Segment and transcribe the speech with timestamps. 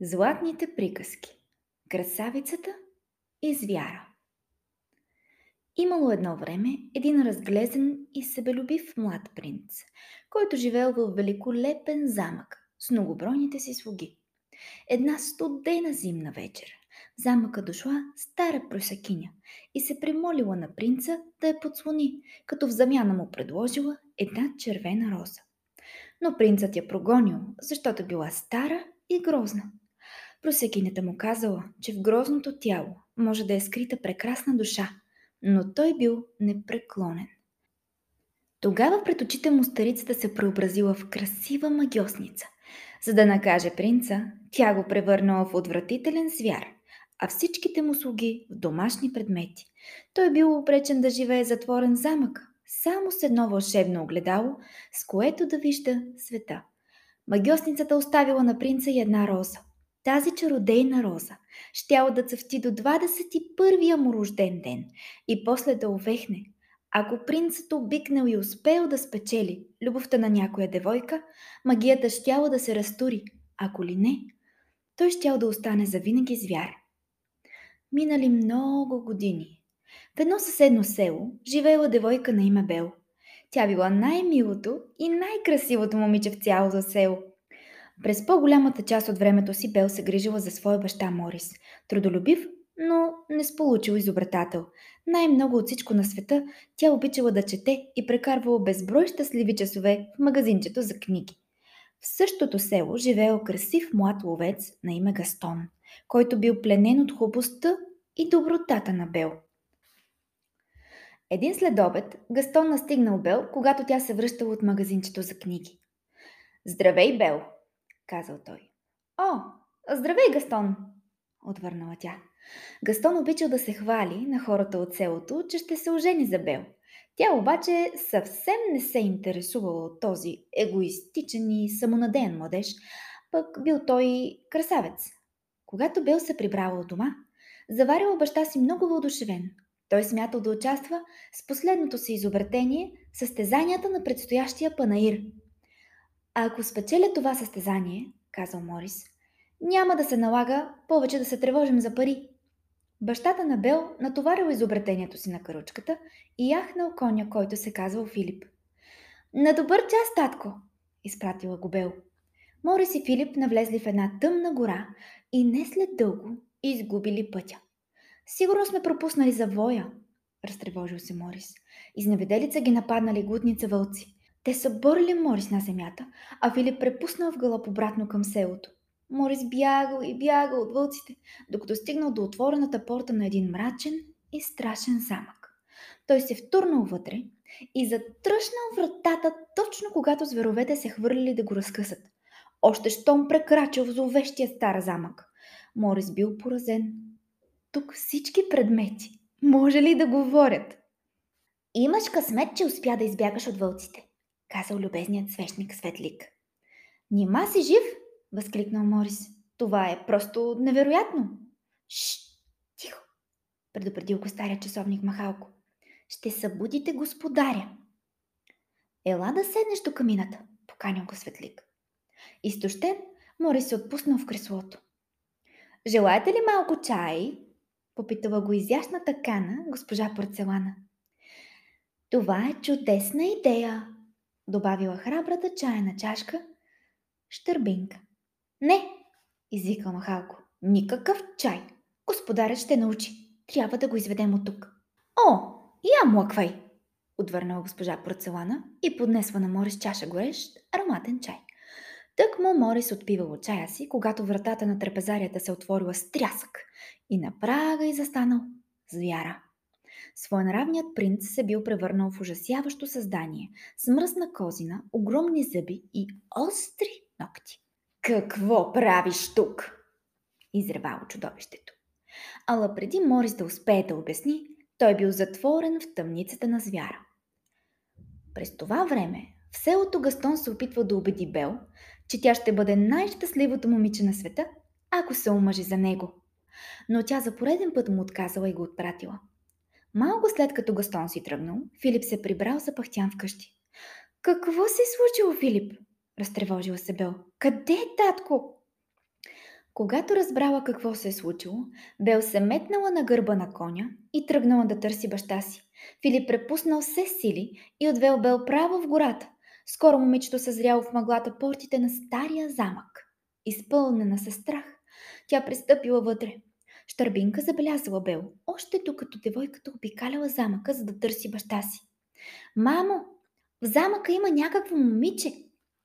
[0.00, 1.30] Златните приказки
[1.90, 2.70] Красавицата
[3.42, 4.08] и звяра
[5.76, 9.78] Имало едно време един разглезен и себелюбив млад принц,
[10.30, 14.18] който живеел в великолепен замък с многобройните си слуги.
[14.90, 16.68] Една студена зимна вечер
[17.18, 19.30] в замъка дошла стара просакиня
[19.74, 25.18] и се примолила на принца да я подслони, като в замяна му предложила една червена
[25.18, 25.40] роза.
[26.20, 29.62] Но принцът я прогонил, защото била стара и грозна–
[30.42, 34.90] Просекинята му казала, че в грозното тяло може да е скрита прекрасна душа,
[35.42, 37.28] но той бил непреклонен.
[38.60, 42.46] Тогава пред очите му старицата се преобразила в красива магиосница.
[43.02, 46.66] За да накаже принца, тя го превърнала в отвратителен звяр,
[47.18, 49.64] а всичките му слуги в домашни предмети.
[50.14, 54.56] Той бил обречен да живее затворен замък, само с едно вълшебно огледало,
[54.92, 56.62] с което да вижда света.
[57.28, 59.58] Магиосницата оставила на принца и една роза.
[60.04, 61.36] Тази чародейна роза
[61.72, 64.84] щяла да цъфти до 21-я му рожден ден
[65.28, 66.44] и после да увехне.
[66.90, 71.22] Ако принцът обикнал и успел да спечели любовта на някоя девойка,
[71.64, 73.24] магията щяла да се разтури,
[73.58, 74.18] ако ли не,
[74.96, 76.70] той щял да остане завинаги звяр.
[77.92, 79.62] Минали много години.
[80.16, 82.92] В едно съседно село живеела девойка на име Бел.
[83.50, 87.18] Тя била най-милото и най-красивото момиче в цялото село–
[88.02, 91.50] през по-голямата част от времето си Бел се грижила за своя баща Морис.
[91.88, 92.46] Трудолюбив,
[92.78, 94.66] но не сполучил изобретател.
[95.06, 96.44] Най-много от всичко на света
[96.76, 101.38] тя обичала да чете и прекарвала безброй щастливи часове в магазинчето за книги.
[102.00, 105.62] В същото село живеел красив млад ловец на име Гастон,
[106.08, 107.76] който бил пленен от хубостта
[108.16, 109.32] и добротата на Бел.
[111.30, 115.78] Един следобед Гастон настигнал Бел, когато тя се връщала от магазинчето за книги.
[116.66, 117.40] Здравей, Бел,
[118.08, 118.70] казал той.
[119.18, 119.32] О,
[119.90, 120.76] здравей, Гастон!
[121.46, 122.16] отвърнала тя.
[122.84, 126.64] Гастон обичал да се хвали на хората от селото, че ще се ожени за Бел.
[127.16, 132.74] Тя обаче съвсем не се интересувала от този егоистичен и самонадеян младеж,
[133.30, 135.10] пък бил той красавец.
[135.66, 137.14] Когато Бел се прибрала от дома,
[137.70, 139.42] заварила баща си много въодушевен.
[139.88, 141.00] Той смятал да участва
[141.34, 145.20] с последното си изобретение състезанията на предстоящия панаир–
[146.34, 149.04] ако спечеля това състезание, казал Морис,
[149.60, 152.28] няма да се налага повече да се тревожим за пари.
[153.00, 155.98] Бащата на Бел натоварил изобретението си на каручката
[156.38, 158.44] и яхнал коня, който се казвал Филип.
[159.34, 160.52] На добър час, татко,
[161.04, 161.92] изпратила го Бел.
[162.64, 164.88] Морис и Филип навлезли в една тъмна гора
[165.32, 167.60] и не след дълго изгубили пътя.
[168.26, 169.90] Сигурно сме пропуснали завоя,
[170.44, 171.54] разтревожил се Морис.
[171.96, 174.17] Изневеделица ги нападнали глутница вълци.
[174.44, 176.06] Те са борили Морис на земята,
[176.40, 178.70] а Филип препуснал в гълъб обратно към селото.
[179.10, 181.16] Морис бягал и бягал от вълците,
[181.50, 183.94] докато стигнал до отворената порта на един мрачен
[184.32, 185.52] и страшен замък.
[186.06, 187.22] Той се втурнал вътре
[187.74, 192.02] и затръшнал вратата точно когато зверовете се хвърлили да го разкъсат.
[192.62, 195.24] Още щом прекрачил в зловещия стар замък.
[195.76, 196.92] Морис бил поразен.
[197.72, 199.10] Тук всички предмети
[199.42, 200.78] може ли да говорят?
[201.74, 204.07] Имаш късмет, че успя да избягаш от вълците
[204.48, 206.22] казал любезният свещник Светлик.
[207.10, 207.82] Нима си жив?
[208.32, 209.28] възкликнал Морис.
[209.56, 211.30] Това е просто невероятно.
[211.88, 212.18] Шш,
[212.76, 213.00] тихо,
[213.72, 215.48] предупредил го стария часовник Махалко.
[216.08, 217.76] Ще събудите господаря.
[219.04, 221.62] Ела да седнеш до камината, поканил го Светлик.
[222.42, 222.96] Изтощен,
[223.40, 224.78] Морис се отпуснал в креслото.
[225.86, 227.38] Желаете ли малко чай?
[227.94, 230.74] Попитала го изящната кана госпожа Порцелана.
[232.10, 233.88] Това е чудесна идея,
[234.48, 236.42] добавила храбрата чайна чашка
[237.28, 238.00] Штърбинка.
[238.60, 238.90] Не,
[239.50, 240.36] извика Махалко.
[240.62, 241.66] Никакъв чай.
[242.06, 243.12] Господарят ще научи.
[243.46, 244.72] Трябва да го изведем от тук.
[245.28, 245.32] О,
[245.84, 246.62] я млъквай!
[247.18, 251.38] Отвърнала госпожа Порцелана и поднесла на Морис чаша горещ, ароматен чай.
[252.16, 256.50] Тък му Морис отпивал чая си, когато вратата на трапезарията се отворила с трясък
[257.10, 258.40] и на прага и застанал
[258.92, 259.42] звяра.
[260.20, 266.06] Своенравният принц се бил превърнал в ужасяващо създание, с мръсна козина, огромни зъби и
[266.36, 267.62] остри ногти.
[268.02, 269.72] Какво правиш тук?
[270.54, 271.72] изревало чудовището.
[272.46, 274.46] Ала преди Морис да успее да обясни,
[274.78, 277.00] той бил затворен в тъмницата на звяра.
[278.34, 281.58] През това време в селото Гастон се опитва да убеди Бел,
[282.08, 284.46] че тя ще бъде най-щастливото момиче на света,
[284.90, 286.12] ако се омъжи за него.
[286.88, 289.20] Но тя за пореден път му отказала и го отпратила.
[289.94, 293.54] Малко след като Гастон си тръгнал, Филип се прибрал запахтян вкъщи.
[294.22, 295.72] Какво се е случило, Филип?
[296.20, 297.14] Разтревожила се Бел.
[297.38, 298.54] Къде е татко?
[299.74, 301.56] Когато разбрала какво се е случило,
[302.00, 305.62] Бел се метнала на гърба на коня и тръгнала да търси баща си.
[306.02, 307.50] Филип препуснал все сили
[307.80, 309.30] и отвел Бел право в гората.
[309.66, 313.06] Скоро момичето съзряло в мъглата портите на стария замък.
[313.46, 314.64] Изпълнена със страх,
[315.28, 316.36] тя пристъпила вътре.
[316.88, 321.80] Штърбинка забелязала Бел, още докато девойката обикаляла замъка, за да търси баща си.
[322.56, 323.04] Мамо,
[323.62, 325.32] в замъка има някакво момиче,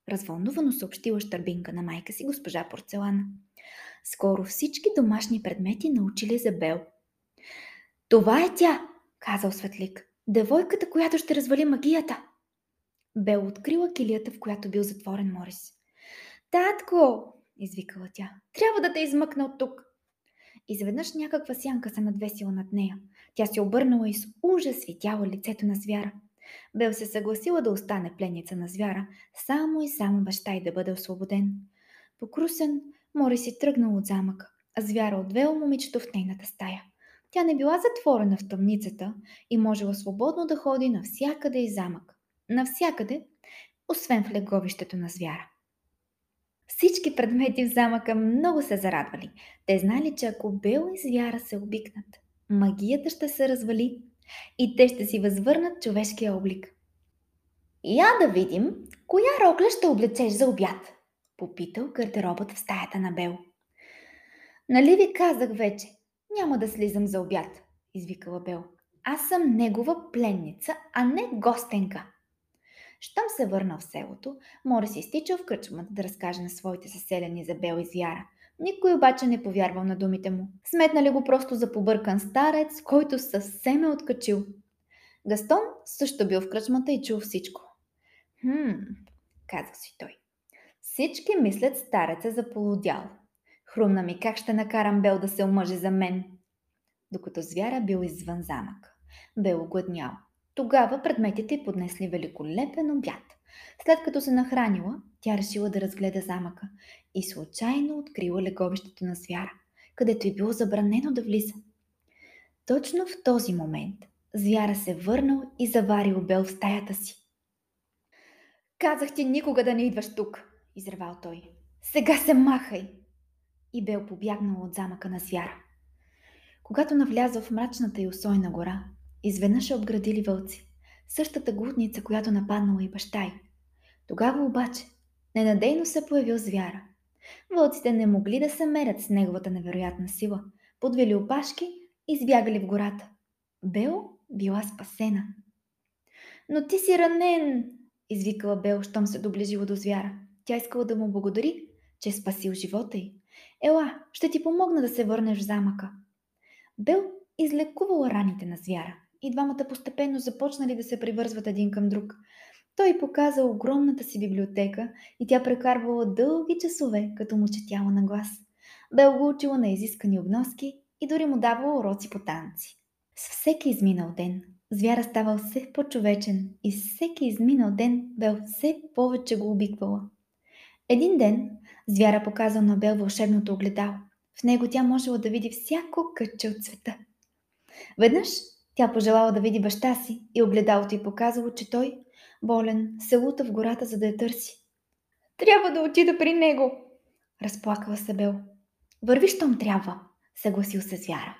[0.09, 3.23] развълнувано съобщила Штърбинка на майка си госпожа Порцелана.
[4.03, 6.81] Скоро всички домашни предмети научили за Бел.
[8.09, 8.88] Това е тя,
[9.19, 10.07] казал Светлик.
[10.27, 12.23] Девойката, която ще развали магията.
[13.15, 15.71] Бел открила килията, в която бил затворен Морис.
[16.51, 19.93] Татко, извикала тя, трябва да те измъкна от тук.
[20.69, 23.00] Изведнъж някаква сянка се надвесила над нея.
[23.36, 26.12] Тя се обърнала и с ужас светяла лицето на звяра.
[26.75, 29.07] Бел се съгласила да остане пленница на звяра,
[29.45, 31.54] само и само баща й да бъде освободен.
[32.19, 32.81] Покрусен,
[33.15, 36.83] Мори си тръгнал от замъка, а звяра отвел момичето в нейната стая.
[37.31, 39.13] Тя не била затворена в тъмницата
[39.50, 42.15] и можела свободно да ходи навсякъде и замък.
[42.50, 43.25] Навсякъде,
[43.88, 45.50] освен в леговището на звяра.
[46.78, 49.31] Всички предмети в замъка много се зарадвали.
[49.66, 52.06] Те знали, че ако Бел и звяра се обикнат,
[52.50, 54.02] магията ще се развали
[54.60, 56.68] и те ще си възвърнат човешкия облик.
[57.84, 58.75] Я да видим,
[59.08, 60.94] коя рокля ще облечеш за обяд,
[61.38, 63.38] попитал гардеробът в стаята на Бел.
[64.70, 65.88] Нали ви казах вече,
[66.40, 68.64] няма да слизам за обяд, извикала Бел.
[69.04, 72.12] Аз съм негова пленница, а не гостенка.
[73.03, 74.35] Щом се върна в селото,
[74.65, 78.27] Море си изтичал в кръчмата да разкаже на своите съселени за Бел и Звяра.
[78.59, 80.47] Никой обаче не повярвал на думите му.
[80.65, 84.45] Сметнали го просто за побъркан старец, който съвсем е откачил.
[85.27, 87.61] Гастон също бил в кръчмата и чул всичко.
[88.41, 88.71] Хм,
[89.47, 90.17] каза си той.
[90.81, 93.03] Всички мислят стареца за полудял.
[93.65, 96.23] Хрумна ми как ще накарам Бел да се омъжи за мен.
[97.11, 98.95] Докато звяра бил извън замък.
[99.38, 100.11] Бел огладнял.
[100.55, 103.23] Тогава предметите поднесли великолепен обяд.
[103.85, 106.69] След като се нахранила, тя решила да разгледа замъка
[107.15, 109.51] и случайно открила леговището на звяра,
[109.95, 111.53] където е било забранено да влиза.
[112.65, 114.00] Точно в този момент
[114.33, 117.15] звяра се върнал и заварил Бел в стаята си.
[118.79, 120.44] Казах ти никога да не идваш тук,
[120.75, 121.41] изревал той.
[121.81, 122.91] Сега се махай!
[123.73, 125.55] И Бел побягнал от замъка на звяра.
[126.63, 128.83] Когато навлязъл в мрачната и усойна гора,
[129.24, 130.68] изведнъж е обградили вълци.
[131.08, 133.31] Същата глутница, която нападнала и баща й.
[134.08, 134.84] Тогава обаче
[135.36, 136.84] ненадейно се появил звяра.
[137.56, 140.44] Вълците не могли да се мерят с неговата невероятна сила.
[140.80, 141.66] Подвели опашки
[142.08, 143.10] и избягали в гората.
[143.64, 145.24] Бел била спасена.
[146.50, 147.72] Но ти си ранен,
[148.10, 150.20] извикала Бел, щом се доближила до звяра.
[150.46, 151.66] Тя искала да му благодари,
[152.00, 153.14] че е спасил живота й.
[153.64, 155.92] Ела, ще ти помогна да се върнеш в замъка.
[156.78, 157.04] Бел
[157.38, 162.16] излекувала раните на звяра и двамата постепенно започнали да се привързват един към друг.
[162.75, 168.28] Той показа огромната си библиотека и тя прекарвала дълги часове, като му четяла на глас.
[168.96, 172.80] Бел го учила на изискани обноски и дори му давала уроци по танци.
[173.16, 174.42] С всеки изминал ден,
[174.72, 180.02] звяра ставал все по-човечен и с всеки изминал ден Бел все повече го обиквала.
[180.90, 181.50] Един ден
[181.88, 183.94] звяра показал на Бел вълшебното огледало.
[184.40, 186.98] В него тя можела да види всяко кътче от света.
[188.00, 188.27] Веднъж
[188.75, 191.98] тя пожелала да види баща си и огледалото й показало, че той,
[192.44, 194.63] болен, се лута в гората, за да я търси.
[195.38, 196.72] Трябва да отида при него,
[197.42, 198.36] разплакала се Бел.
[199.01, 200.00] Върви, щом трябва,
[200.36, 201.38] съгласил се звяра.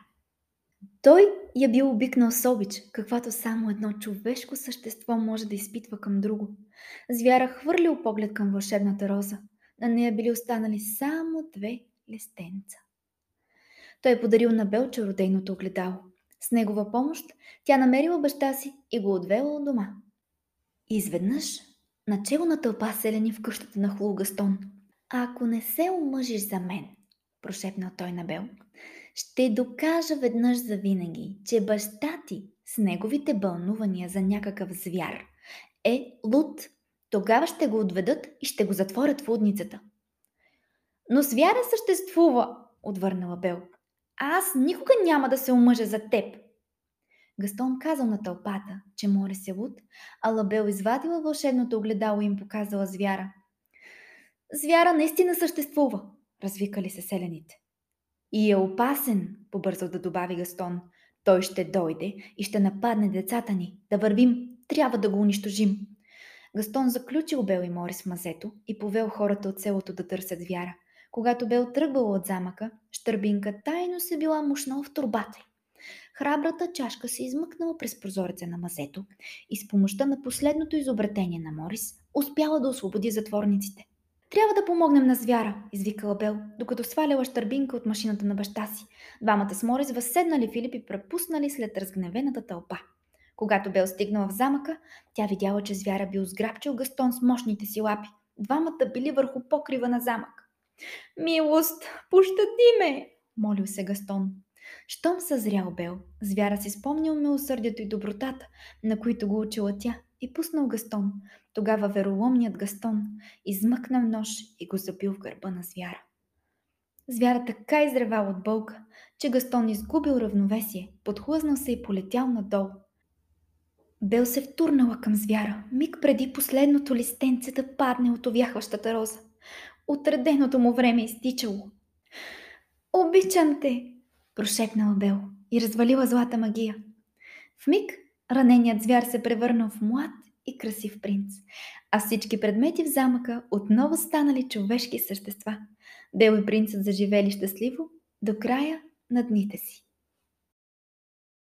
[1.02, 6.22] Той я бил обикнал с обич, каквато само едно човешко същество може да изпитва към
[6.22, 6.48] друго.
[7.10, 9.38] Звяра хвърлил поглед към вълшебната роза.
[9.82, 11.80] На нея били останали само две
[12.12, 12.78] листенца.
[14.02, 16.13] Той подарил на Бел чародейното огледало.
[16.44, 17.26] С негова помощ
[17.64, 19.94] тя намерила баща си и го отвела от дома.
[20.90, 21.60] Изведнъж
[22.08, 24.58] начало на тълпа селени в къщата на Хлугастон.
[25.10, 26.86] А ако не се омъжиш за мен,
[27.42, 28.44] прошепнал той на Бел,
[29.16, 35.26] ще докажа веднъж за винаги, че баща ти с неговите бълнувания за някакъв звяр
[35.84, 36.62] е луд.
[37.10, 39.80] Тогава ще го отведат и ще го затворят в лудницата.
[41.10, 43.62] Но звяра съществува, отвърнала Бел.
[44.20, 46.36] Аз никога няма да се омъжа за теб.
[47.42, 49.82] Гастон казал на тълпата, че море се луд,
[50.22, 53.34] а Лабел извадила вълшебното огледало и им показала звяра.
[54.54, 56.02] Звяра наистина съществува,
[56.44, 57.56] развикали се селените.
[58.32, 60.82] И е опасен, побързал да добави Гастон.
[61.24, 63.78] Той ще дойде и ще нападне децата ни.
[63.90, 65.78] Да вървим, трябва да го унищожим.
[66.58, 70.76] Гастон заключил Бел и Морис в мазето и повел хората от селото да търсят звяра.
[71.12, 75.44] Когато бе отръгвала от замъка, Щърбинка тайно се била мушнала в турбата й.
[76.14, 79.06] Храбрата чашка се измъкнала през прозореца на мазето
[79.50, 83.86] и с помощта на последното изобретение на Морис успяла да освободи затворниците.
[84.30, 88.86] Трябва да помогнем на звяра, извикала Бел, докато сваляла щърбинка от машината на баща си.
[89.22, 92.78] Двамата с Морис възседнали Филип и препуснали след разгневената тълпа.
[93.36, 94.78] Когато Бел стигнала в замъка,
[95.14, 98.08] тя видяла, че звяра бил сграбчил Гастон с мощните си лапи.
[98.38, 100.50] Двамата били върху покрива на замък.
[101.18, 103.13] Милост, пощади ме!
[103.38, 104.32] Молил се Гастон.
[104.88, 108.48] Щом съзрял Бел, звяра си спомнил милосърдието и добротата,
[108.84, 111.12] на които го учила тя, и пуснал Гастон.
[111.54, 113.02] Тогава вероломният Гастон
[113.46, 116.02] измъкнал нож и го забил в гърба на звяра.
[117.08, 118.84] Звяра така изревал от болка,
[119.20, 122.70] че Гастон изгубил равновесие, подхлъзнал се и полетял надолу.
[124.02, 129.20] Бел се втурнала към звяра, миг преди последното листенце да падне от овяхващата роза.
[129.88, 131.72] Отреденото му време изтичало.
[132.94, 133.94] Обичам те,
[134.36, 135.18] прошепнала Бел
[135.52, 136.76] и развалила злата магия.
[137.64, 137.92] В миг
[138.32, 140.12] раненият звяр се превърнал в млад
[140.46, 141.34] и красив принц,
[141.92, 145.58] а всички предмети в замъка отново станали човешки същества.
[146.16, 147.90] Бел и принцът заживели щастливо
[148.22, 149.86] до края на дните си.